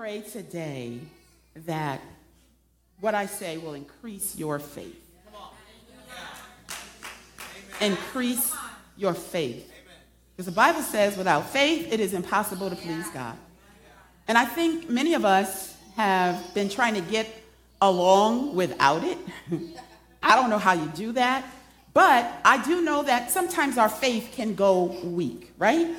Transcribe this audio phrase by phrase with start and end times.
[0.00, 0.98] pray today
[1.66, 2.00] that
[3.00, 4.98] what I say will increase your faith.
[7.82, 8.56] Increase
[8.96, 9.70] your faith.
[10.32, 13.36] Because the Bible says without faith, it is impossible to please God.
[14.26, 17.28] And I think many of us have been trying to get
[17.82, 19.18] along without it.
[20.22, 21.44] I don't know how you do that,
[21.92, 25.94] but I do know that sometimes our faith can go weak, right?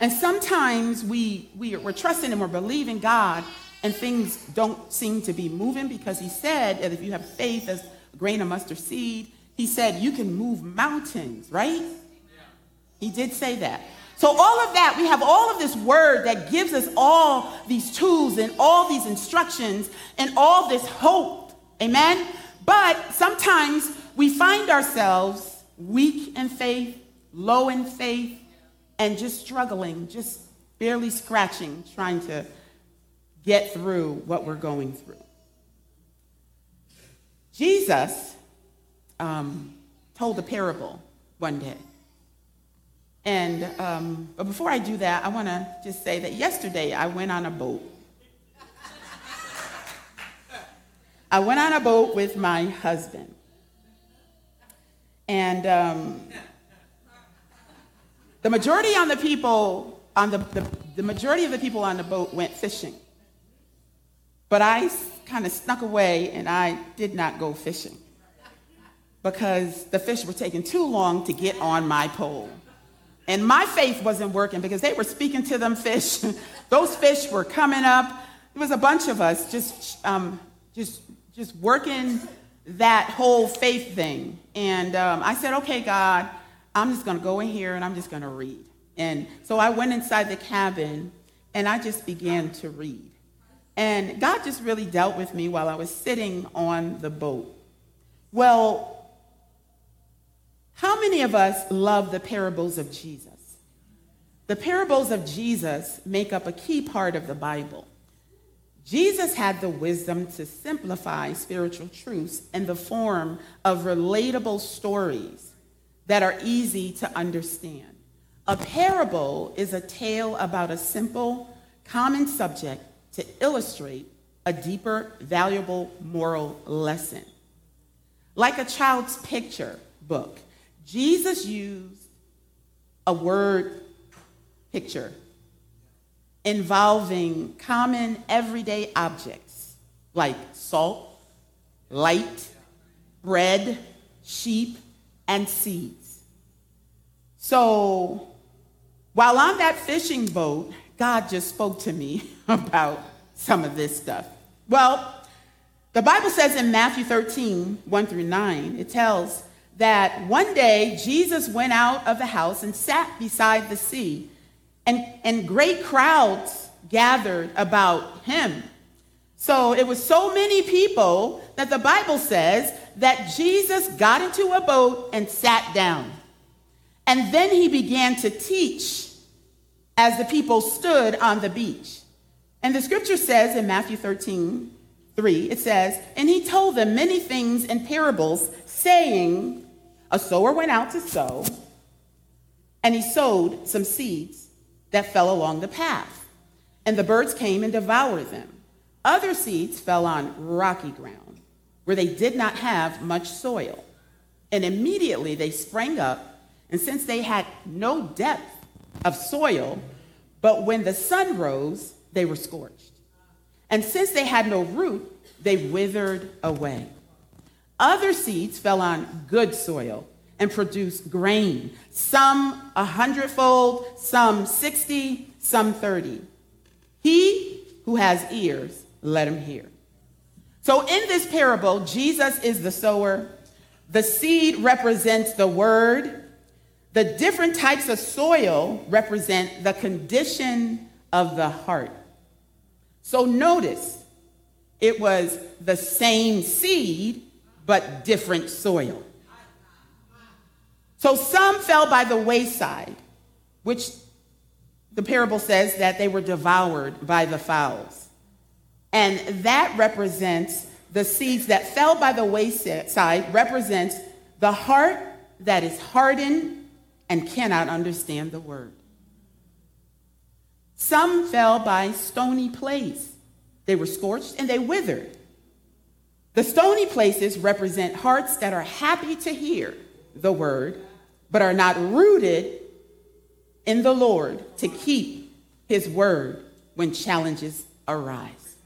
[0.00, 3.44] And sometimes we, we, we're trusting and we're believing God,
[3.82, 7.68] and things don't seem to be moving because He said that if you have faith
[7.68, 11.82] as a grain of mustard seed, He said you can move mountains, right?
[12.98, 13.82] He did say that.
[14.16, 17.96] So, all of that, we have all of this word that gives us all these
[17.96, 21.52] tools and all these instructions and all this hope.
[21.80, 22.26] Amen?
[22.66, 28.39] But sometimes we find ourselves weak in faith, low in faith,
[29.00, 30.38] and just struggling, just
[30.78, 32.44] barely scratching, trying to
[33.42, 35.16] get through what we're going through.
[37.54, 38.36] Jesus
[39.18, 39.72] um,
[40.14, 41.02] told a parable
[41.38, 41.78] one day.
[43.24, 47.06] And um, but before I do that, I want to just say that yesterday I
[47.06, 47.82] went on a boat.
[51.32, 53.34] I went on a boat with my husband.
[55.26, 56.28] And um,
[58.42, 62.02] the majority on the people on the, the, the majority of the people on the
[62.02, 62.94] boat went fishing.
[64.48, 64.90] But I
[65.26, 67.96] kind of snuck away and I did not go fishing
[69.22, 72.48] because the fish were taking too long to get on my pole.
[73.28, 76.18] And my faith wasn't working because they were speaking to them fish.
[76.68, 78.10] Those fish were coming up.
[78.54, 80.40] It was a bunch of us just, um,
[80.74, 81.02] just,
[81.32, 82.20] just working
[82.66, 84.38] that whole faith thing.
[84.56, 86.28] And um, I said, okay, God,
[86.74, 88.64] I'm just going to go in here and I'm just going to read.
[88.96, 91.12] And so I went inside the cabin
[91.54, 93.10] and I just began to read.
[93.76, 97.56] And God just really dealt with me while I was sitting on the boat.
[98.32, 99.08] Well,
[100.74, 103.56] how many of us love the parables of Jesus?
[104.46, 107.86] The parables of Jesus make up a key part of the Bible.
[108.84, 115.49] Jesus had the wisdom to simplify spiritual truths in the form of relatable stories
[116.10, 117.86] that are easy to understand.
[118.48, 122.82] A parable is a tale about a simple, common subject
[123.12, 124.10] to illustrate
[124.44, 127.24] a deeper, valuable moral lesson.
[128.34, 130.40] Like a child's picture book,
[130.84, 132.02] Jesus used
[133.06, 133.80] a word
[134.72, 135.12] picture
[136.44, 139.76] involving common everyday objects
[140.14, 141.08] like salt,
[141.88, 142.48] light,
[143.22, 143.78] bread,
[144.24, 144.76] sheep,
[145.28, 145.99] and seed.
[147.40, 148.28] So
[149.14, 153.02] while on that fishing boat, God just spoke to me about
[153.34, 154.26] some of this stuff.
[154.68, 155.16] Well,
[155.94, 159.42] the Bible says in Matthew 13, 1 through 9, it tells
[159.78, 164.28] that one day Jesus went out of the house and sat beside the sea,
[164.86, 168.62] and, and great crowds gathered about him.
[169.36, 174.60] So it was so many people that the Bible says that Jesus got into a
[174.60, 176.12] boat and sat down.
[177.10, 179.10] And then he began to teach
[179.96, 182.02] as the people stood on the beach.
[182.62, 184.70] And the scripture says in Matthew 13,
[185.16, 189.66] 3, it says, And he told them many things in parables, saying,
[190.12, 191.44] A sower went out to sow,
[192.84, 194.46] and he sowed some seeds
[194.92, 196.28] that fell along the path.
[196.86, 198.60] And the birds came and devoured them.
[199.04, 201.40] Other seeds fell on rocky ground,
[201.86, 203.84] where they did not have much soil.
[204.52, 206.29] And immediately they sprang up
[206.70, 208.66] and since they had no depth
[209.04, 209.80] of soil,
[210.40, 212.92] but when the sun rose, they were scorched.
[213.68, 215.10] And since they had no root,
[215.42, 216.86] they withered away.
[217.78, 220.06] Other seeds fell on good soil
[220.38, 226.22] and produced grain, some a hundredfold, some 60, some 30.
[227.02, 229.66] He who has ears, let him hear.
[230.62, 233.28] So in this parable, Jesus is the sower.
[233.90, 236.19] The seed represents the word,
[236.92, 241.92] the different types of soil represent the condition of the heart.
[243.02, 244.02] So notice,
[244.80, 247.22] it was the same seed,
[247.66, 249.02] but different soil.
[250.98, 252.96] So some fell by the wayside,
[253.62, 253.90] which
[254.92, 258.08] the parable says that they were devoured by the fowls.
[258.92, 263.96] And that represents the seeds that fell by the wayside, represents
[264.40, 264.98] the heart
[265.40, 266.59] that is hardened
[267.10, 268.72] and cannot understand the word.
[270.76, 273.12] Some fell by stony place.
[273.66, 275.18] They were scorched and they withered.
[276.32, 279.74] The stony places represent hearts that are happy to hear
[280.14, 280.80] the word,
[281.30, 282.60] but are not rooted
[283.66, 285.36] in the Lord to keep
[285.66, 288.56] his word when challenges arise.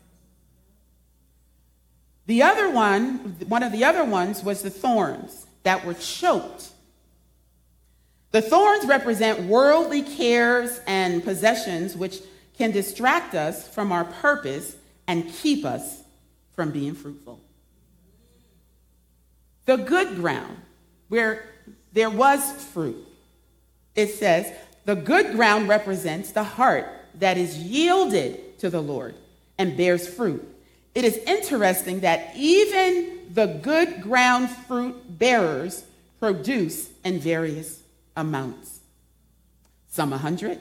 [2.27, 6.69] The other one, one of the other ones was the thorns that were choked.
[8.35, 12.19] The thorns represent worldly cares and possessions which
[12.59, 14.75] can distract us from our purpose
[15.07, 16.03] and keep us
[16.51, 17.41] from being fruitful.
[19.67, 20.57] The good ground,
[21.07, 21.49] where
[21.93, 22.43] there was
[22.73, 22.97] fruit,
[23.95, 24.53] it says,
[24.85, 26.89] the good ground represents the heart
[27.21, 29.15] that is yielded to the Lord
[29.59, 30.45] and bears fruit.
[30.93, 35.85] It is interesting that even the good ground fruit bearers
[36.19, 37.83] produce in various
[38.17, 38.81] amounts
[39.89, 40.59] some 100,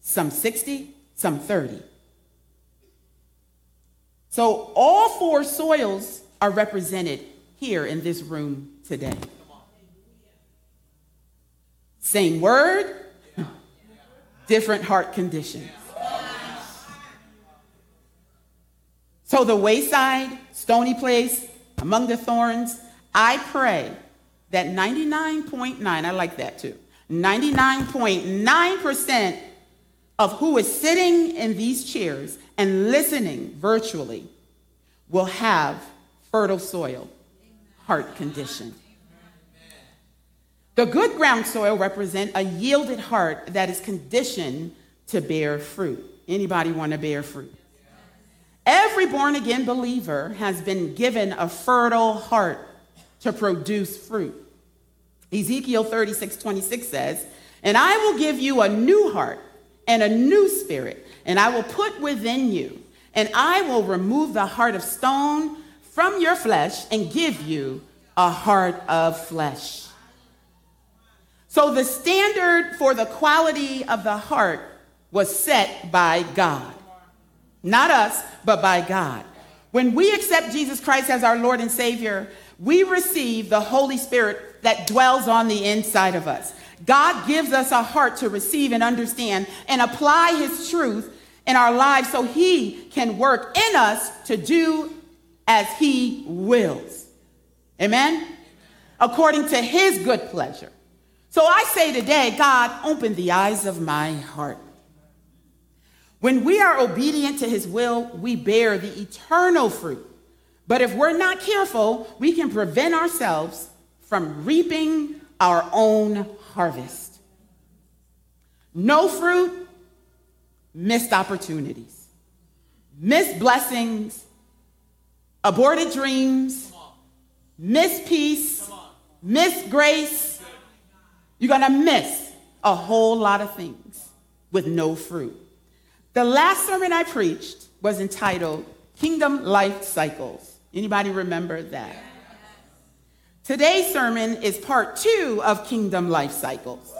[0.00, 1.82] some 60, some 30.
[4.30, 7.20] So all four soils are represented
[7.56, 9.16] here in this room today.
[12.00, 12.94] Same word,
[14.46, 15.70] different heart conditions.
[19.24, 21.46] So the wayside, stony place,
[21.78, 22.80] among the thorns,
[23.14, 23.94] I pray
[24.54, 26.78] that 99.9, I like that too,
[27.10, 29.38] 99.9%
[30.18, 34.28] of who is sitting in these chairs and listening virtually
[35.08, 35.84] will have
[36.30, 37.08] fertile soil,
[37.86, 38.72] heart condition.
[40.76, 44.76] The good ground soil represent a yielded heart that is conditioned
[45.08, 46.04] to bear fruit.
[46.28, 47.52] Anybody want to bear fruit?
[48.64, 52.68] Every born again believer has been given a fertile heart
[53.20, 54.42] to produce fruit.
[55.34, 57.26] Ezekiel 36 26 says,
[57.62, 59.40] And I will give you a new heart
[59.86, 62.80] and a new spirit, and I will put within you,
[63.14, 67.82] and I will remove the heart of stone from your flesh and give you
[68.16, 69.86] a heart of flesh.
[71.48, 74.60] So the standard for the quality of the heart
[75.10, 76.74] was set by God.
[77.62, 79.24] Not us, but by God.
[79.70, 82.28] When we accept Jesus Christ as our Lord and Savior,
[82.58, 86.52] we receive the Holy Spirit that dwells on the inside of us.
[86.84, 91.10] God gives us a heart to receive and understand and apply His truth
[91.46, 94.92] in our lives so He can work in us to do
[95.46, 97.06] as He wills.
[97.80, 98.26] Amen?
[99.00, 100.72] According to His good pleasure.
[101.30, 104.58] So I say today, God, open the eyes of my heart.
[106.20, 110.10] When we are obedient to His will, we bear the eternal fruit.
[110.66, 113.68] But if we're not careful, we can prevent ourselves
[114.06, 117.18] from reaping our own harvest.
[118.74, 119.68] No fruit,
[120.74, 122.06] missed opportunities,
[122.98, 124.24] missed blessings,
[125.42, 126.72] aborted dreams,
[127.58, 128.68] missed peace,
[129.22, 130.42] missed grace.
[131.38, 134.08] You're going to miss a whole lot of things
[134.50, 135.36] with no fruit.
[136.14, 138.64] The last sermon I preached was entitled
[138.96, 140.54] Kingdom Life Cycles.
[140.72, 141.96] Anybody remember that?
[143.44, 146.94] Today's sermon is part two of Kingdom Life Cycles.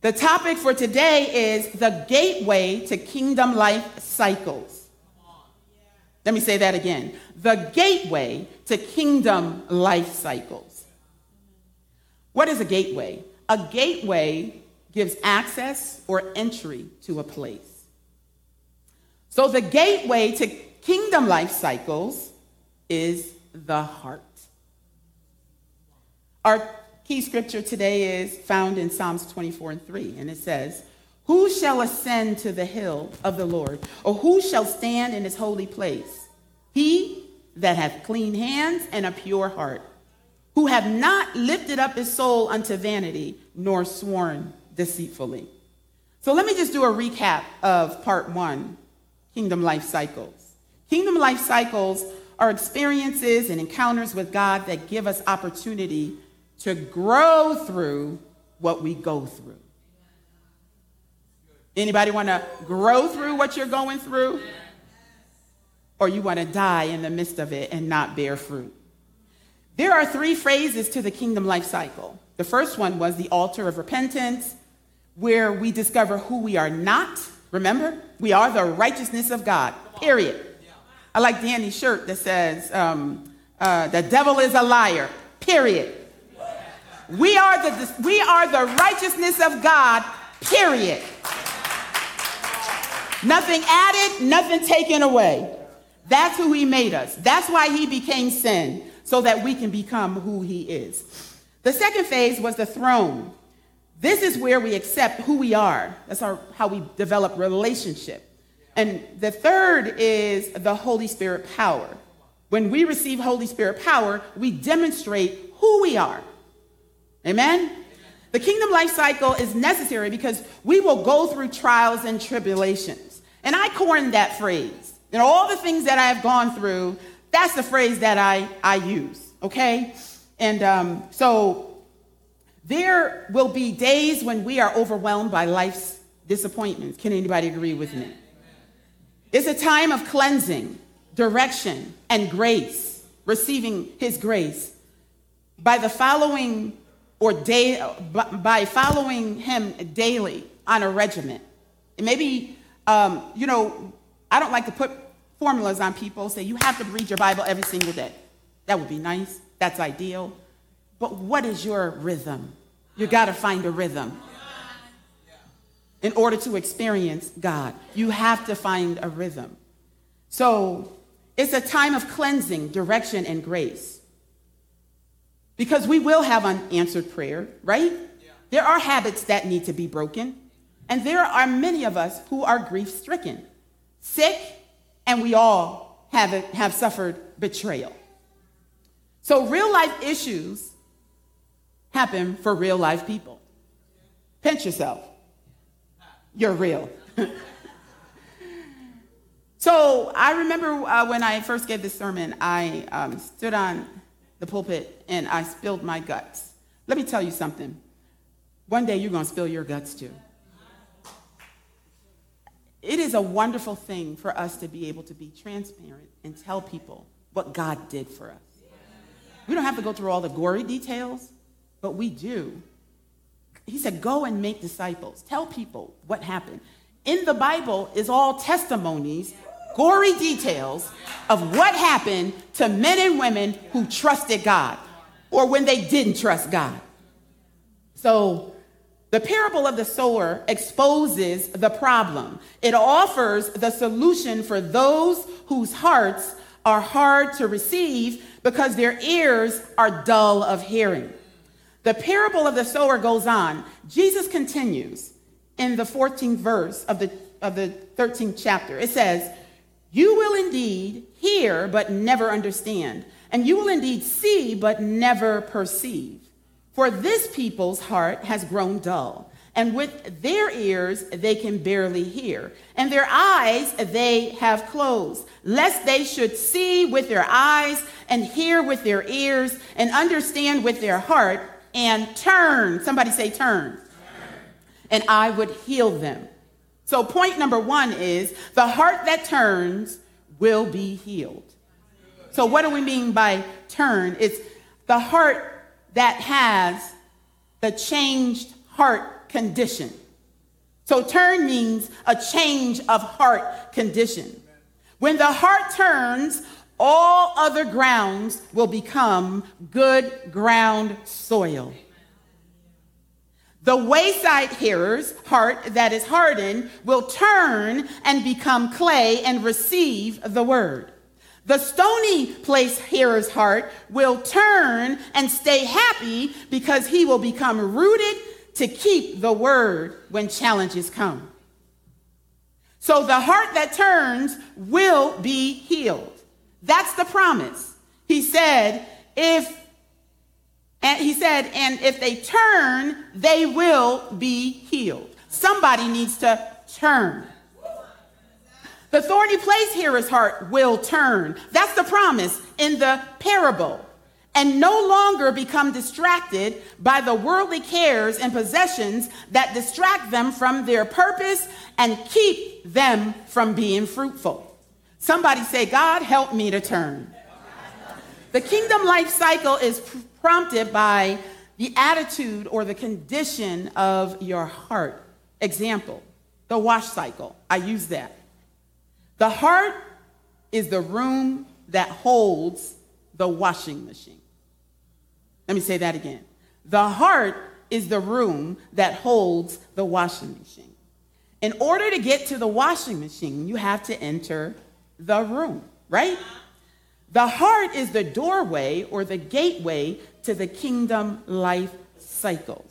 [0.00, 4.88] The topic for today is the gateway to Kingdom Life Cycles.
[6.24, 10.86] Let me say that again the gateway to Kingdom Life Cycles.
[12.32, 13.22] What is a gateway?
[13.48, 14.60] A gateway
[14.90, 17.84] gives access or entry to a place.
[19.28, 22.32] So the gateway to Kingdom Life Cycles
[22.88, 24.22] is the heart.
[26.48, 26.66] Our
[27.04, 30.82] key scripture today is found in Psalms 24 and 3, and it says,
[31.26, 35.36] Who shall ascend to the hill of the Lord, or who shall stand in his
[35.36, 36.26] holy place?
[36.72, 39.82] He that hath clean hands and a pure heart,
[40.54, 45.46] who have not lifted up his soul unto vanity, nor sworn deceitfully.
[46.22, 48.78] So let me just do a recap of part one
[49.34, 50.52] Kingdom Life Cycles.
[50.88, 52.06] Kingdom Life Cycles
[52.38, 56.16] are experiences and encounters with God that give us opportunity
[56.60, 58.18] to grow through
[58.58, 59.58] what we go through.
[61.76, 64.40] Anybody want to grow through what you're going through?
[66.00, 68.74] Or you want to die in the midst of it and not bear fruit?
[69.76, 72.18] There are three phases to the kingdom life cycle.
[72.36, 74.54] The first one was the altar of repentance,
[75.14, 77.20] where we discover who we are not.
[77.50, 80.44] Remember, we are the righteousness of God, period.
[81.14, 85.08] I like Danny's shirt that says, um, uh, the devil is a liar,
[85.40, 85.97] period.
[87.10, 90.04] We are the, we are the righteousness of God,
[90.42, 91.02] period.
[93.24, 95.56] Nothing added, nothing taken away.
[96.08, 97.16] That's who he made us.
[97.16, 101.34] That's why he became sin, so that we can become who he is.
[101.62, 103.32] The second phase was the throne.
[104.00, 105.96] This is where we accept who we are.
[106.06, 108.24] That's our, how we develop relationship.
[108.76, 111.88] And the third is the Holy Spirit power.
[112.50, 116.22] When we receive Holy Spirit power, we demonstrate who we are.
[117.26, 117.84] Amen?
[118.32, 123.22] The kingdom life cycle is necessary because we will go through trials and tribulations.
[123.42, 124.94] And I coined that phrase.
[125.12, 126.98] Know, all the things that I've gone through,
[127.30, 129.94] that's the phrase that I, I use, okay?
[130.38, 131.78] And um, so
[132.64, 136.98] there will be days when we are overwhelmed by life's disappointments.
[136.98, 138.12] Can anybody agree with me?
[139.32, 140.78] It's a time of cleansing,
[141.14, 144.74] direction, and grace, receiving His grace.
[145.58, 146.76] By the following
[147.20, 151.42] or day, by following Him daily on a regiment.
[151.96, 152.56] And maybe,
[152.86, 153.92] um, you know,
[154.30, 154.90] I don't like to put
[155.38, 158.12] formulas on people, say you have to read your Bible every single day.
[158.66, 159.40] That would be nice.
[159.58, 160.32] That's ideal.
[160.98, 162.52] But what is your rhythm?
[162.96, 164.20] You got to find a rhythm.
[166.02, 169.56] In order to experience God, you have to find a rhythm.
[170.28, 170.92] So
[171.36, 173.97] it's a time of cleansing, direction, and grace.
[175.58, 177.92] Because we will have unanswered prayer, right?
[177.92, 178.30] Yeah.
[178.48, 180.36] There are habits that need to be broken.
[180.88, 183.44] And there are many of us who are grief stricken,
[184.00, 184.38] sick,
[185.06, 187.94] and we all have, it, have suffered betrayal.
[189.20, 190.70] So, real life issues
[191.90, 193.40] happen for real life people.
[194.40, 195.06] Pinch yourself.
[196.34, 196.88] You're real.
[199.58, 203.86] so, I remember uh, when I first gave this sermon, I um, stood on
[204.38, 206.52] the pulpit and I spilled my guts.
[206.86, 207.80] Let me tell you something.
[208.66, 210.10] One day you're going to spill your guts too.
[212.80, 216.62] It is a wonderful thing for us to be able to be transparent and tell
[216.62, 218.36] people what God did for us.
[219.46, 221.30] We don't have to go through all the gory details,
[221.80, 222.62] but we do.
[223.66, 225.22] He said, Go and make disciples.
[225.22, 226.60] Tell people what happened.
[227.04, 229.34] In the Bible is all testimonies,
[229.78, 230.90] gory details
[231.30, 234.76] of what happened to men and women who trusted God
[235.30, 236.78] or when they didn't trust God.
[237.94, 238.54] So,
[239.10, 242.40] the parable of the sower exposes the problem.
[242.60, 246.34] It offers the solution for those whose hearts
[246.66, 251.10] are hard to receive because their ears are dull of hearing.
[251.84, 253.64] The parable of the sower goes on.
[253.88, 255.14] Jesus continues
[255.56, 258.78] in the 14th verse of the, of the 13th chapter.
[258.78, 259.34] It says,
[259.90, 266.20] You will indeed hear, but never understand, and you will indeed see, but never perceive.
[266.74, 272.52] For this people's heart has grown dull, and with their ears they can barely hear,
[272.76, 278.62] and their eyes they have closed, lest they should see with their eyes, and hear
[278.62, 281.40] with their ears, and understand with their heart,
[281.74, 282.84] and turn.
[282.84, 283.72] Somebody say, turn.
[283.72, 283.82] turn.
[284.90, 286.28] And I would heal them.
[286.88, 289.98] So, point number one is the heart that turns
[290.38, 291.44] will be healed.
[292.30, 294.16] So, what do we mean by turn?
[294.18, 294.38] It's
[294.86, 296.94] the heart that has
[297.60, 299.92] the changed heart condition.
[300.86, 304.42] So, turn means a change of heart condition.
[304.98, 306.42] When the heart turns,
[306.80, 311.74] all other grounds will become good ground soil.
[313.68, 320.42] The wayside hearer's heart that is hardened will turn and become clay and receive the
[320.42, 320.90] word.
[321.44, 328.22] The stony place hearer's heart will turn and stay happy because he will become rooted
[328.54, 331.30] to keep the word when challenges come.
[332.80, 336.18] So the heart that turns will be healed.
[336.62, 337.74] That's the promise.
[338.06, 339.57] He said, if
[340.82, 345.14] and he said, and if they turn, they will be healed.
[345.28, 347.26] Somebody needs to turn.
[348.90, 351.36] The thorny place hearer's heart will turn.
[351.52, 353.84] That's the promise in the parable.
[354.34, 360.64] And no longer become distracted by the worldly cares and possessions that distract them from
[360.64, 364.56] their purpose and keep them from being fruitful.
[364.98, 367.12] Somebody say, God, help me to turn.
[368.32, 369.80] The kingdom life cycle is
[370.20, 371.18] prompted by
[371.56, 375.02] the attitude or the condition of your heart.
[375.40, 376.02] Example,
[376.48, 377.36] the wash cycle.
[377.50, 378.16] I use that.
[379.18, 379.74] The heart
[380.52, 382.74] is the room that holds
[383.14, 384.20] the washing machine.
[385.46, 386.24] Let me say that again.
[386.64, 387.36] The heart
[387.70, 390.74] is the room that holds the washing machine.
[391.40, 394.54] In order to get to the washing machine, you have to enter
[394.98, 396.18] the room, right?
[397.10, 402.70] The heart is the doorway or the gateway to the kingdom life cycles.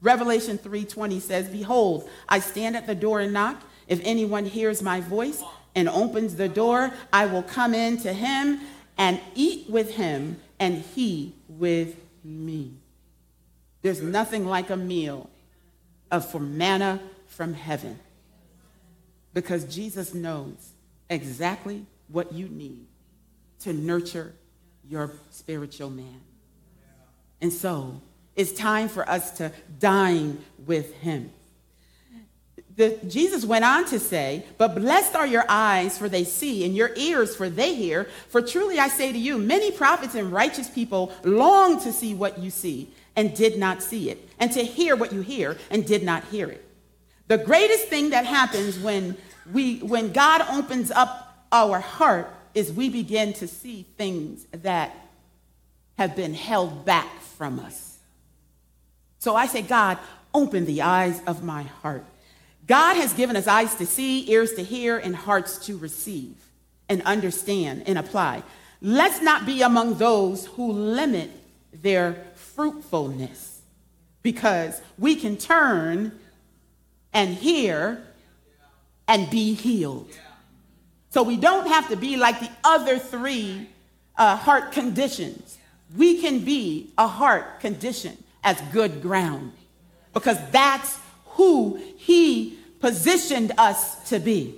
[0.00, 3.62] Revelation 3:20 says, "Behold, I stand at the door and knock.
[3.86, 5.42] If anyone hears my voice
[5.74, 8.60] and opens the door, I will come in to him
[8.96, 12.72] and eat with him and he with me."
[13.82, 15.28] There's nothing like a meal
[16.10, 17.98] of for manna from heaven
[19.34, 20.72] because Jesus knows
[21.10, 22.86] exactly what you need
[23.60, 24.34] to nurture
[24.88, 26.20] your spiritual man.
[27.40, 28.00] And so
[28.36, 31.30] it's time for us to dine with him.
[32.76, 36.74] The, Jesus went on to say, But blessed are your eyes, for they see, and
[36.74, 38.08] your ears, for they hear.
[38.28, 42.38] For truly I say to you, many prophets and righteous people long to see what
[42.40, 46.02] you see and did not see it, and to hear what you hear and did
[46.02, 46.68] not hear it.
[47.28, 49.16] The greatest thing that happens when,
[49.52, 54.94] we, when God opens up our heart is we begin to see things that
[55.98, 57.98] have been held back from us.
[59.18, 59.98] So I say, God,
[60.32, 62.04] open the eyes of my heart.
[62.66, 66.36] God has given us eyes to see, ears to hear, and hearts to receive
[66.88, 68.42] and understand and apply.
[68.80, 71.30] Let's not be among those who limit
[71.72, 73.62] their fruitfulness
[74.22, 76.18] because we can turn
[77.12, 78.02] and hear
[79.06, 80.10] and be healed.
[81.14, 83.68] So we don't have to be like the other three
[84.18, 85.58] uh, heart conditions.
[85.96, 89.52] We can be a heart condition as good ground
[90.12, 94.56] because that's who he positioned us to be.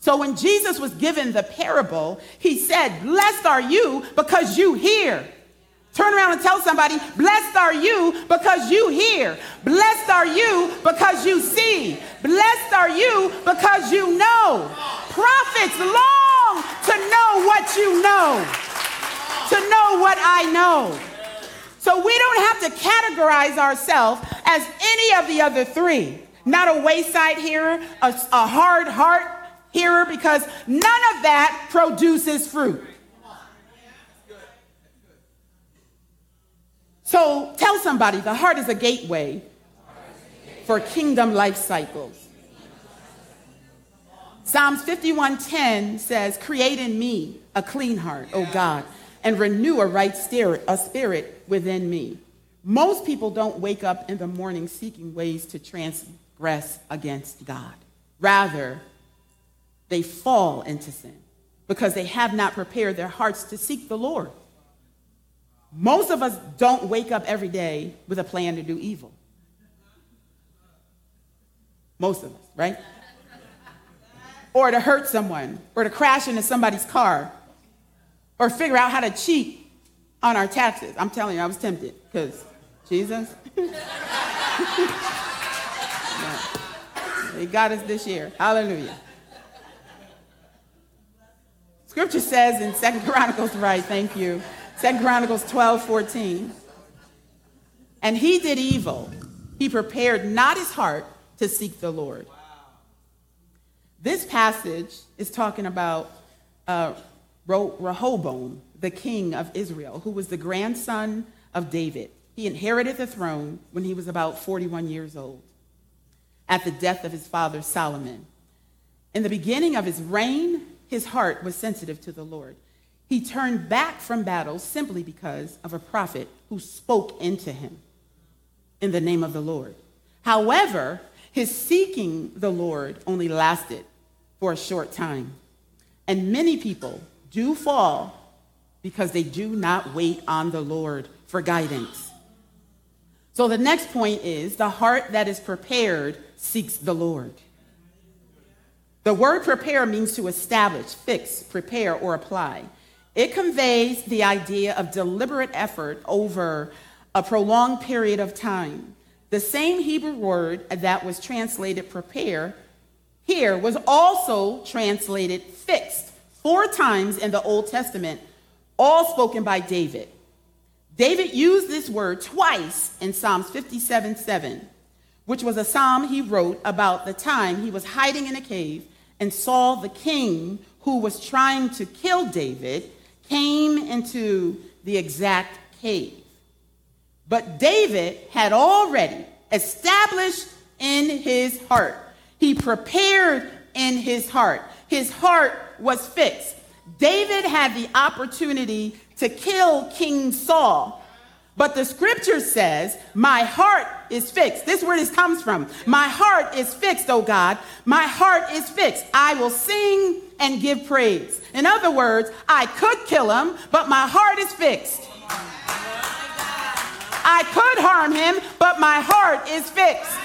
[0.00, 5.26] So when Jesus was given the parable, he said, Blessed are you because you hear.
[5.98, 9.36] Turn around and tell somebody, blessed are you because you hear.
[9.64, 11.98] Blessed are you because you see.
[12.22, 14.70] Blessed are you because you know.
[15.10, 18.46] Prophets long to know what you know,
[19.48, 20.96] to know what I know.
[21.80, 26.20] So we don't have to categorize ourselves as any of the other three.
[26.44, 29.32] Not a wayside hearer, a, a hard heart
[29.72, 32.84] hearer, because none of that produces fruit.
[37.08, 39.40] So tell somebody the heart is a gateway
[40.66, 42.28] for kingdom life cycles.
[44.44, 48.84] Psalms 51:10 says, "Create in me a clean heart, O God,
[49.24, 52.18] and renew a right spirit, a spirit within me."
[52.62, 57.72] Most people don't wake up in the morning seeking ways to transgress against God.
[58.20, 58.82] Rather,
[59.88, 61.16] they fall into sin
[61.68, 64.30] because they have not prepared their hearts to seek the Lord.
[65.72, 69.12] Most of us don't wake up every day with a plan to do evil.
[71.98, 72.78] Most of us, right?
[74.54, 77.32] Or to hurt someone, or to crash into somebody's car,
[78.38, 79.70] or figure out how to cheat
[80.22, 80.94] on our taxes.
[80.96, 82.44] I'm telling you, I was tempted because
[82.88, 83.34] Jesus.
[87.38, 88.32] he got us this year.
[88.38, 88.96] Hallelujah.
[91.86, 94.40] Scripture says in Second Chronicles, right, thank you.
[94.78, 96.52] Second Chronicles 12, 14.
[98.00, 99.10] And he did evil.
[99.58, 101.04] He prepared not his heart
[101.38, 102.28] to seek the Lord.
[104.00, 106.12] This passage is talking about
[106.68, 106.94] uh,
[107.48, 112.10] Rehoboam, the king of Israel, who was the grandson of David.
[112.36, 115.42] He inherited the throne when he was about 41 years old
[116.48, 118.26] at the death of his father Solomon.
[119.12, 122.54] In the beginning of his reign, his heart was sensitive to the Lord.
[123.08, 127.78] He turned back from battle simply because of a prophet who spoke into him
[128.80, 129.74] in the name of the Lord.
[130.22, 131.00] However,
[131.32, 133.84] his seeking the Lord only lasted
[134.40, 135.32] for a short time.
[136.06, 138.34] And many people do fall
[138.82, 142.10] because they do not wait on the Lord for guidance.
[143.32, 147.34] So the next point is the heart that is prepared seeks the Lord.
[149.04, 152.64] The word prepare means to establish, fix, prepare, or apply.
[153.14, 156.72] It conveys the idea of deliberate effort over
[157.14, 158.94] a prolonged period of time.
[159.30, 162.54] The same Hebrew word that was translated prepare
[163.24, 168.20] here was also translated fixed four times in the Old Testament,
[168.78, 170.08] all spoken by David.
[170.96, 174.66] David used this word twice in Psalms 57 7,
[175.26, 178.84] which was a psalm he wrote about the time he was hiding in a cave
[179.20, 182.90] and Saul, the king who was trying to kill David,
[183.28, 186.14] came into the exact cave.
[187.28, 191.96] But David had already established in his heart
[192.38, 194.62] He prepared in his heart.
[194.86, 196.56] His heart was fixed.
[196.98, 201.04] David had the opportunity to kill King Saul.
[201.58, 204.64] But the scripture says, My heart is fixed.
[204.64, 205.66] This is comes from.
[205.86, 207.58] My heart is fixed, oh God.
[207.84, 209.04] My heart is fixed.
[209.12, 211.42] I will sing and give praise.
[211.52, 215.02] In other words, I could kill him, but my heart is fixed.
[217.30, 220.16] I could harm him, but my heart is fixed.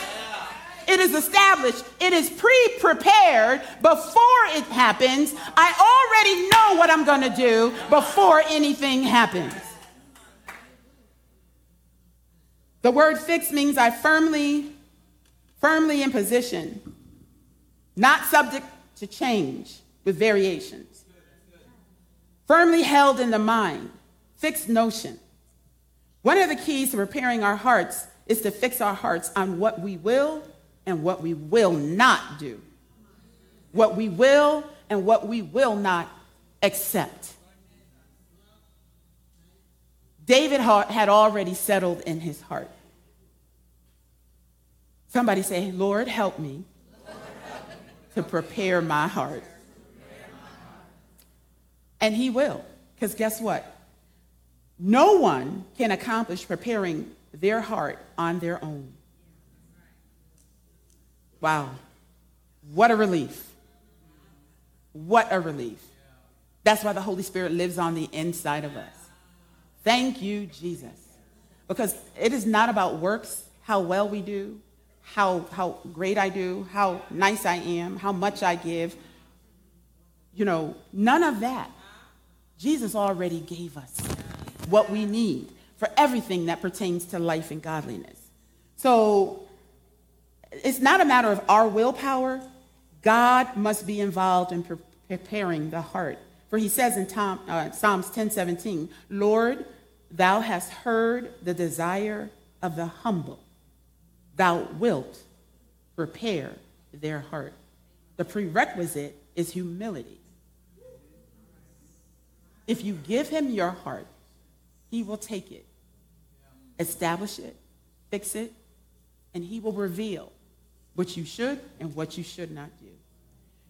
[0.88, 1.84] It is established.
[2.00, 5.34] It is pre prepared before it happens.
[5.58, 9.63] I already know what I'm going to do before anything happens.
[12.84, 14.72] The word fixed means I firmly,
[15.60, 16.82] firmly in position,
[17.96, 18.66] not subject
[18.98, 21.06] to change with variations.
[22.46, 23.90] Firmly held in the mind,
[24.36, 25.18] fixed notion.
[26.24, 29.80] One of the keys to preparing our hearts is to fix our hearts on what
[29.80, 30.44] we will
[30.86, 32.60] and what we will not do.
[33.72, 36.10] What we will and what we will not
[36.62, 37.32] accept.
[40.26, 42.70] David had already settled in his heart.
[45.10, 46.64] Somebody say, Lord, help me
[48.16, 49.44] to prepare my heart.
[52.00, 52.64] And he will,
[52.96, 53.66] because guess what?
[54.80, 58.94] No one can accomplish preparing their heart on their own.
[61.40, 61.70] Wow.
[62.74, 63.52] What a relief.
[64.94, 65.82] What a relief.
[66.64, 69.03] That's why the Holy Spirit lives on the inside of us.
[69.84, 70.90] Thank you, Jesus.
[71.68, 74.60] Because it is not about works, how well we do,
[75.02, 78.96] how, how great I do, how nice I am, how much I give.
[80.36, 81.70] You know, none of that.
[82.58, 83.98] Jesus already gave us
[84.70, 88.18] what we need for everything that pertains to life and godliness.
[88.78, 89.44] So
[90.52, 92.42] it's not a matter of our willpower.
[93.02, 94.78] God must be involved in pre-
[95.10, 96.20] preparing the heart.
[96.54, 99.66] For he says in Tom, uh, Psalms 10 17, Lord,
[100.12, 102.30] thou hast heard the desire
[102.62, 103.40] of the humble.
[104.36, 105.18] Thou wilt
[105.96, 106.52] prepare
[106.94, 107.54] their heart.
[108.18, 110.20] The prerequisite is humility.
[112.68, 114.06] If you give him your heart,
[114.92, 115.66] he will take it,
[116.78, 117.56] establish it,
[118.12, 118.54] fix it,
[119.34, 120.32] and he will reveal
[120.94, 122.92] what you should and what you should not do.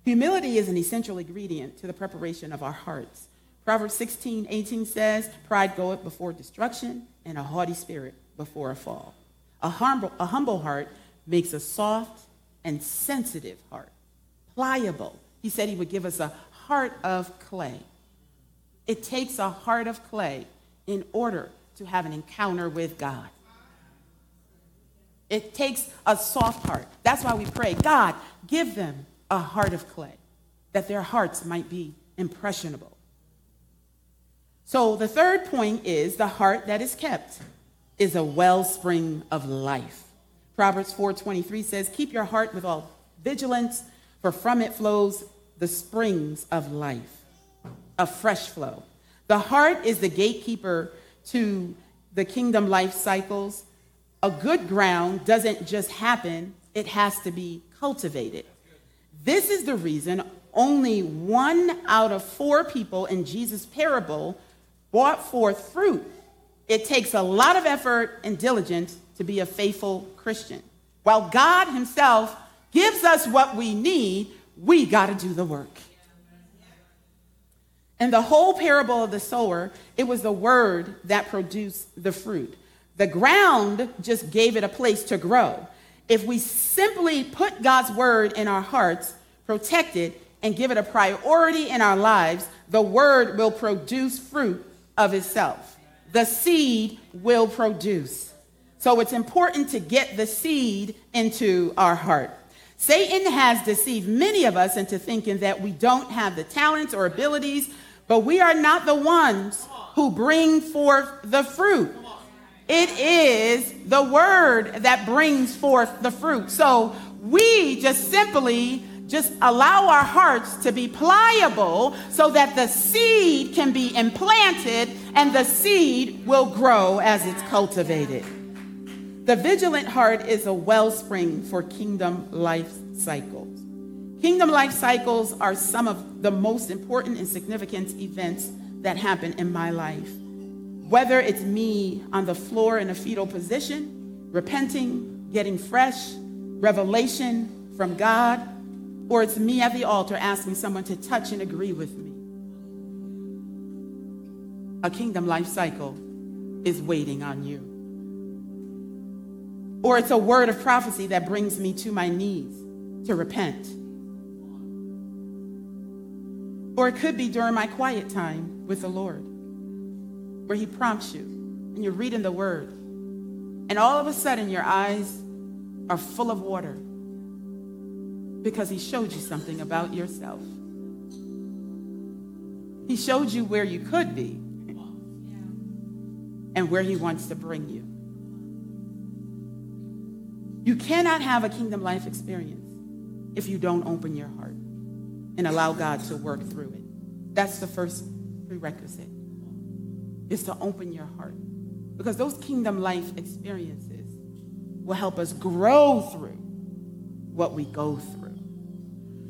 [0.05, 3.27] Humility is an essential ingredient to the preparation of our hearts.
[3.63, 9.15] Proverbs 16, 18 says, Pride goeth before destruction, and a haughty spirit before a fall.
[9.61, 10.89] A humble, a humble heart
[11.25, 12.25] makes a soft
[12.65, 13.89] and sensitive heart,
[14.55, 15.17] pliable.
[15.41, 17.79] He said he would give us a heart of clay.
[18.87, 20.47] It takes a heart of clay
[20.85, 23.27] in order to have an encounter with God.
[25.29, 26.85] It takes a soft heart.
[27.03, 30.15] That's why we pray, God, give them a heart of clay,
[30.71, 32.97] that their hearts might be impressionable.
[34.65, 37.39] So the third point is the heart that is kept
[37.97, 40.03] is a wellspring of life.
[40.55, 42.89] Proverbs 4:23 says, "Keep your heart with all
[43.23, 43.83] vigilance,
[44.21, 45.23] for from it flows
[45.57, 47.23] the springs of life,
[47.97, 48.83] a fresh flow."
[49.27, 50.91] The heart is the gatekeeper
[51.27, 51.75] to
[52.13, 53.63] the kingdom life cycles.
[54.21, 58.45] A good ground doesn't just happen, it has to be cultivated.
[59.23, 64.37] This is the reason only one out of four people in Jesus' parable
[64.91, 66.05] brought forth fruit.
[66.67, 70.61] It takes a lot of effort and diligence to be a faithful Christian.
[71.03, 72.35] While God Himself
[72.71, 74.31] gives us what we need,
[74.61, 75.79] we got to do the work.
[77.99, 82.55] In the whole parable of the sower, it was the word that produced the fruit.
[82.97, 85.67] The ground just gave it a place to grow.
[86.09, 89.13] If we simply put God's word in our hearts,
[89.45, 94.65] protect it, and give it a priority in our lives, the word will produce fruit
[94.97, 95.77] of itself.
[96.11, 98.33] The seed will produce.
[98.79, 102.31] So it's important to get the seed into our heart.
[102.75, 107.05] Satan has deceived many of us into thinking that we don't have the talents or
[107.05, 107.73] abilities,
[108.07, 111.95] but we are not the ones who bring forth the fruit.
[112.67, 116.49] It is the word that brings forth the fruit.
[116.49, 123.53] So we just simply just allow our hearts to be pliable so that the seed
[123.53, 128.23] can be implanted and the seed will grow as it's cultivated.
[129.25, 133.59] The vigilant heart is a wellspring for kingdom life cycles.
[134.21, 138.49] Kingdom life cycles are some of the most important and significant events
[138.81, 140.09] that happen in my life.
[140.93, 147.95] Whether it's me on the floor in a fetal position, repenting, getting fresh, revelation, from
[147.95, 148.47] God
[149.09, 152.11] or it's me at the altar asking someone to touch and agree with me.
[154.83, 155.97] A kingdom life cycle
[156.63, 157.71] is waiting on you.
[159.83, 162.55] Or it's a word of prophecy that brings me to my knees
[163.07, 163.67] to repent.
[166.77, 169.23] Or it could be during my quiet time with the Lord,
[170.45, 174.63] where He prompts you and you're reading the Word, and all of a sudden your
[174.63, 175.21] eyes
[175.89, 176.73] are full of water
[178.41, 180.41] because He showed you something about yourself.
[182.87, 184.39] He showed you where you could be
[186.55, 187.83] and where He wants to bring you.
[190.65, 192.59] You cannot have a kingdom life experience
[193.35, 194.55] if you don't open your heart
[195.37, 197.35] and allow God to work through it.
[197.35, 198.05] That's the first
[198.47, 199.09] prerequisite,
[200.33, 201.35] is to open your heart.
[201.95, 204.09] Because those kingdom life experiences
[204.83, 206.37] will help us grow through
[207.33, 208.39] what we go through.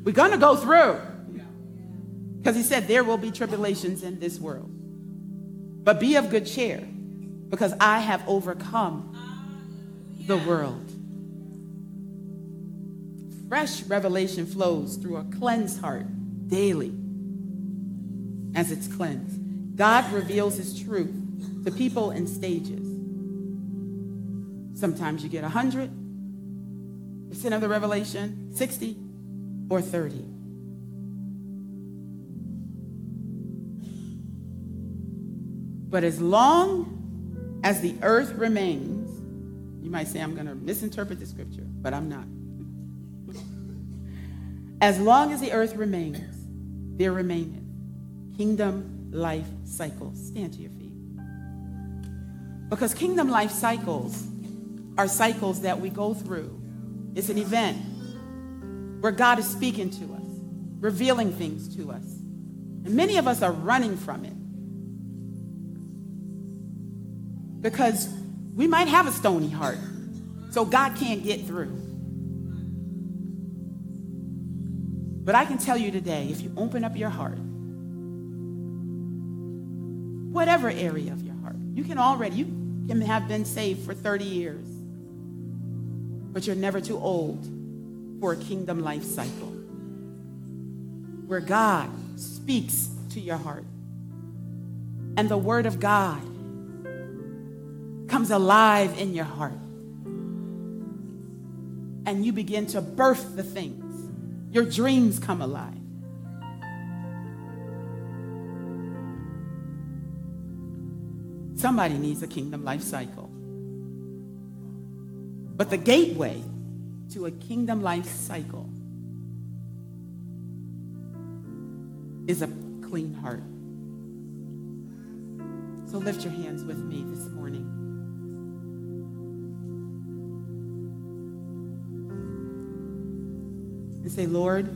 [0.02, 1.00] We're going to go through.
[2.38, 4.70] Because he said there will be tribulations in this world.
[5.84, 6.78] But be of good cheer,
[7.48, 9.16] because I have overcome
[10.26, 10.90] the world.
[13.48, 16.06] Fresh revelation flows through a cleansed heart
[16.48, 16.92] daily
[18.54, 19.43] as it's cleansed.
[19.74, 22.80] God reveals his truth to people in stages.
[24.78, 25.90] Sometimes you get 100%
[27.52, 28.96] of the revelation, 60
[29.68, 30.24] or 30.
[35.90, 39.10] But as long as the earth remains,
[39.82, 42.26] you might say, I'm going to misinterpret the scripture, but I'm not.
[44.80, 46.18] As long as the earth remains,
[46.98, 47.62] there remaineth
[48.36, 50.26] kingdom life cycles.
[50.26, 50.92] Stand to your feet.
[52.68, 54.26] Because kingdom life cycles
[54.98, 56.60] are cycles that we go through.
[57.14, 57.78] It's an event
[59.00, 60.24] where God is speaking to us,
[60.80, 62.02] revealing things to us.
[62.84, 64.32] And many of us are running from it.
[67.62, 68.08] Because
[68.54, 69.78] we might have a stony heart,
[70.50, 71.80] so God can't get through.
[75.24, 77.38] But I can tell you today if you open up your heart,
[80.34, 82.44] whatever area of your heart, you can already, you
[82.88, 84.66] can have been saved for 30 years,
[86.32, 87.46] but you're never too old
[88.20, 89.52] for a kingdom life cycle
[91.28, 93.64] where God speaks to your heart
[95.16, 96.20] and the word of God
[98.08, 99.52] comes alive in your heart.
[102.06, 104.10] And you begin to birth the things.
[104.52, 105.83] Your dreams come alive.
[111.64, 113.30] Somebody needs a kingdom life cycle.
[115.56, 116.42] But the gateway
[117.14, 118.68] to a kingdom life cycle
[122.26, 122.48] is a
[122.86, 123.42] clean heart.
[125.90, 127.64] So lift your hands with me this morning.
[134.02, 134.68] and say, Lord,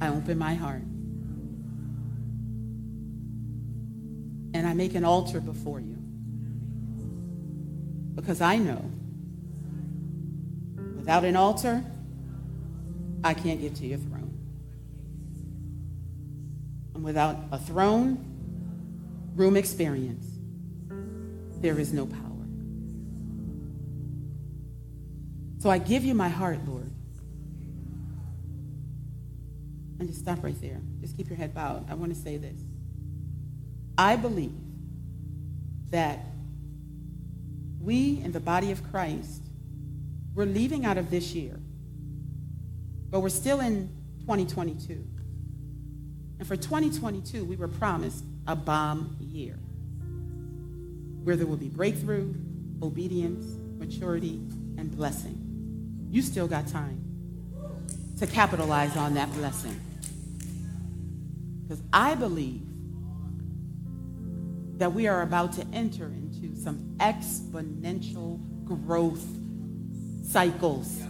[0.00, 0.89] I open my heart.
[4.60, 5.96] And I make an altar before you.
[8.14, 8.90] Because I know
[10.96, 11.82] without an altar,
[13.24, 14.38] I can't get to your throne.
[16.94, 18.22] And without a throne,
[19.34, 20.26] room experience,
[21.62, 22.20] there is no power.
[25.60, 26.92] So I give you my heart, Lord.
[29.98, 30.82] And just stop right there.
[31.00, 31.90] Just keep your head bowed.
[31.90, 32.60] I want to say this.
[34.00, 34.54] I believe
[35.90, 36.20] that
[37.78, 39.42] we in the body of Christ,
[40.34, 41.60] we're leaving out of this year,
[43.10, 45.04] but we're still in 2022.
[46.38, 49.58] And for 2022, we were promised a bomb year
[51.22, 52.34] where there will be breakthrough,
[52.82, 53.44] obedience,
[53.78, 54.40] maturity,
[54.78, 56.08] and blessing.
[56.10, 57.04] You still got time
[58.18, 59.78] to capitalize on that blessing.
[61.64, 62.62] Because I believe
[64.80, 69.22] that we are about to enter into some exponential growth
[70.26, 71.02] cycles.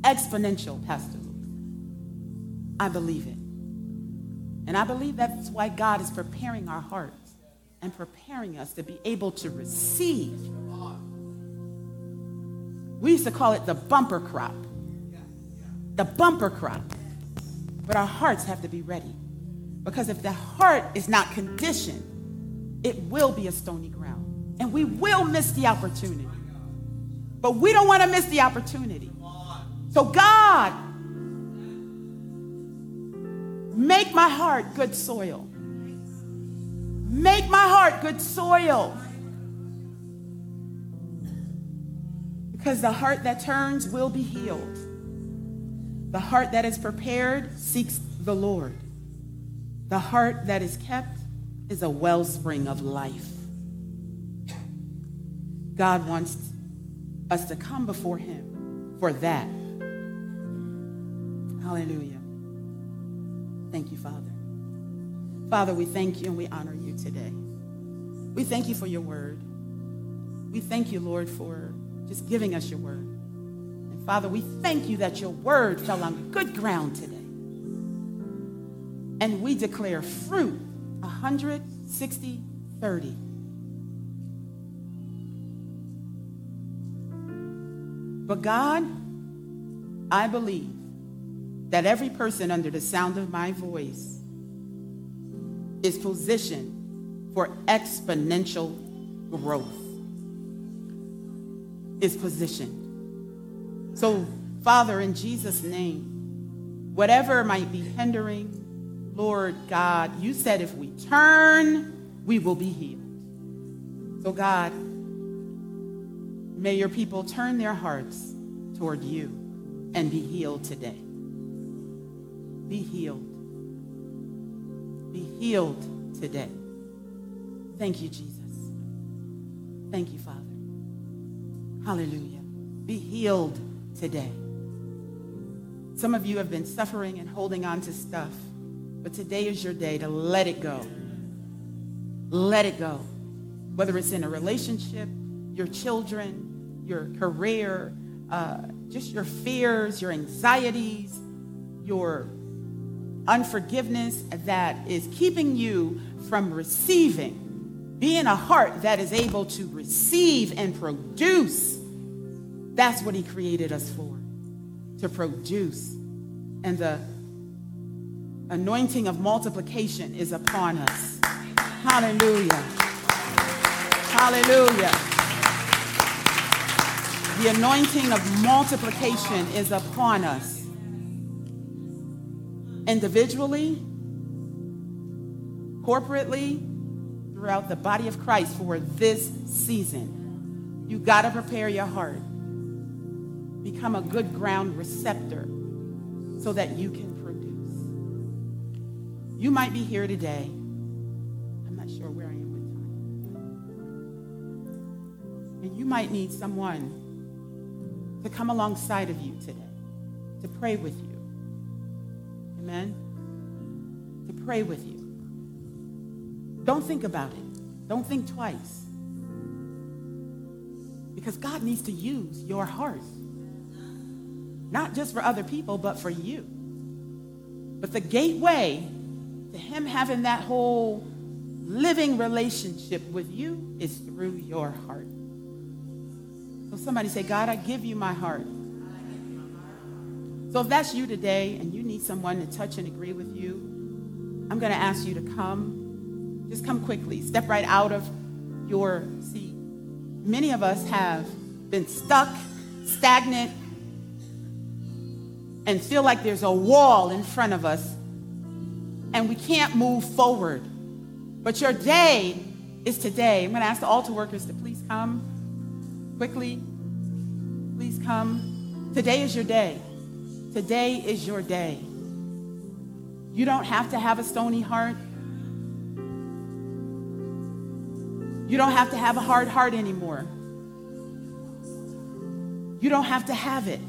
[0.00, 1.36] Exponential, Pastor Luke.
[2.80, 3.38] I believe it.
[4.66, 7.30] And I believe that's why God is preparing our hearts
[7.80, 10.36] and preparing us to be able to receive.
[13.00, 14.54] We used to call it the bumper crop.
[15.94, 16.82] The bumper crop.
[17.86, 19.14] But our hearts have to be ready.
[19.82, 24.56] Because if the heart is not conditioned, it will be a stony ground.
[24.60, 26.28] And we will miss the opportunity.
[27.40, 29.10] But we don't want to miss the opportunity.
[29.90, 30.72] So, God,
[33.76, 35.48] make my heart good soil.
[37.12, 38.96] Make my heart good soil.
[42.52, 44.78] Because the heart that turns will be healed.
[46.12, 48.76] The heart that is prepared seeks the Lord.
[49.92, 51.18] The heart that is kept
[51.68, 53.28] is a wellspring of life.
[55.76, 56.34] God wants
[57.30, 59.46] us to come before Him for that.
[61.62, 62.20] Hallelujah.
[63.70, 64.32] Thank you, Father.
[65.50, 67.30] Father, we thank you and we honor you today.
[68.34, 69.42] We thank you for your word.
[70.50, 71.74] We thank you, Lord, for
[72.08, 73.04] just giving us your word.
[73.04, 77.21] And Father, we thank you that your word fell on good ground today.
[79.22, 80.60] And we declare fruit
[80.98, 82.40] 160,
[82.80, 83.10] 30.
[88.26, 88.82] But God,
[90.10, 90.72] I believe
[91.70, 94.18] that every person under the sound of my voice
[95.84, 98.74] is positioned for exponential
[99.30, 99.68] growth.
[102.00, 103.96] Is positioned.
[103.96, 104.26] So,
[104.64, 108.61] Father, in Jesus' name, whatever might be hindering,
[109.14, 113.00] Lord God, you said if we turn, we will be healed.
[114.22, 114.72] So, God,
[116.56, 118.32] may your people turn their hearts
[118.78, 119.26] toward you
[119.94, 120.96] and be healed today.
[122.68, 123.28] Be healed.
[125.12, 126.48] Be healed today.
[127.78, 128.38] Thank you, Jesus.
[129.90, 130.38] Thank you, Father.
[131.84, 132.40] Hallelujah.
[132.86, 133.58] Be healed
[133.98, 134.30] today.
[135.96, 138.32] Some of you have been suffering and holding on to stuff,
[139.02, 140.86] but today is your day to let it go.
[142.30, 143.00] Let it go.
[143.74, 145.08] Whether it's in a relationship,
[145.54, 147.94] your children, your career,
[148.30, 151.18] uh, just your fears, your anxieties,
[151.84, 152.28] your
[153.26, 160.56] unforgiveness that is keeping you from receiving, being a heart that is able to receive
[160.58, 161.78] and produce.
[162.74, 164.16] That's what He created us for,
[165.00, 165.92] to produce.
[166.64, 166.98] And the
[168.52, 171.18] anointing of multiplication is upon us.
[171.56, 172.52] Hallelujah.
[174.12, 174.92] Hallelujah.
[177.40, 180.66] The anointing of multiplication is upon us
[182.86, 183.78] individually,
[185.80, 186.60] corporately,
[187.32, 190.84] throughout the body of Christ for this season.
[190.88, 192.20] You got to prepare your heart.
[193.64, 195.48] Become a good ground receptor
[196.42, 197.11] so that you can.
[199.42, 200.44] You might be here today.
[201.66, 202.62] I'm not sure where I am with
[203.34, 203.58] time.
[205.64, 209.66] And you might need someone to come alongside of you today
[210.42, 211.12] to pray with you
[212.60, 212.94] Amen?
[214.28, 215.00] To pray with you.
[216.62, 217.88] Don't think about it.
[217.88, 218.84] Don't think twice.
[221.16, 223.02] Because God needs to use your heart.
[224.70, 226.46] Not just for other people, but for you.
[227.80, 228.88] But the gateway
[229.52, 231.06] to Him having that whole
[231.64, 235.06] living relationship with you is through your heart.
[236.70, 238.46] So somebody say, God, I give you my heart.
[240.52, 243.54] So if that's you today and you need someone to touch and agree with you,
[244.50, 246.46] I'm going to ask you to come.
[246.50, 247.22] Just come quickly.
[247.22, 248.06] Step right out of
[248.68, 249.54] your seat.
[249.54, 251.26] Many of us have
[251.70, 252.28] been stuck,
[252.84, 253.50] stagnant,
[255.66, 257.94] and feel like there's a wall in front of us
[259.14, 260.62] and we can't move forward.
[261.42, 262.36] But your day
[262.84, 263.44] is today.
[263.44, 266.60] I'm going to ask the altar workers to please come quickly.
[267.76, 268.90] Please come.
[268.94, 269.80] Today is your day.
[270.52, 271.78] Today is your day.
[273.32, 274.96] You don't have to have a stony heart.
[278.48, 280.26] You don't have to have a hard heart anymore.
[282.80, 283.80] You don't have to have it.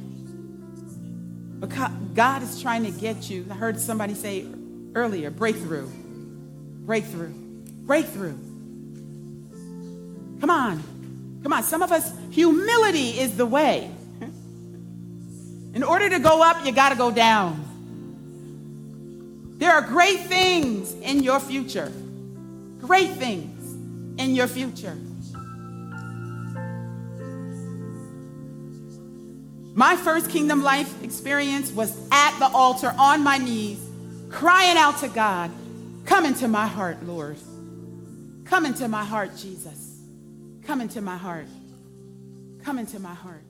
[1.59, 3.45] But God is trying to get you.
[3.51, 4.45] I heard somebody say
[4.95, 5.87] earlier breakthrough,
[6.85, 8.37] breakthrough, breakthrough.
[10.39, 10.83] Come on.
[11.43, 11.63] Come on.
[11.63, 13.89] Some of us, humility is the way.
[15.73, 17.63] In order to go up, you got to go down.
[19.57, 21.91] There are great things in your future.
[22.79, 24.97] Great things in your future.
[29.75, 33.79] My first kingdom life experience was at the altar on my knees,
[34.33, 35.51] crying out to God,
[36.05, 37.37] Come into my heart, Lord.
[38.45, 40.01] Come into my heart, Jesus.
[40.63, 41.47] Come into my heart.
[42.63, 43.43] Come into my heart.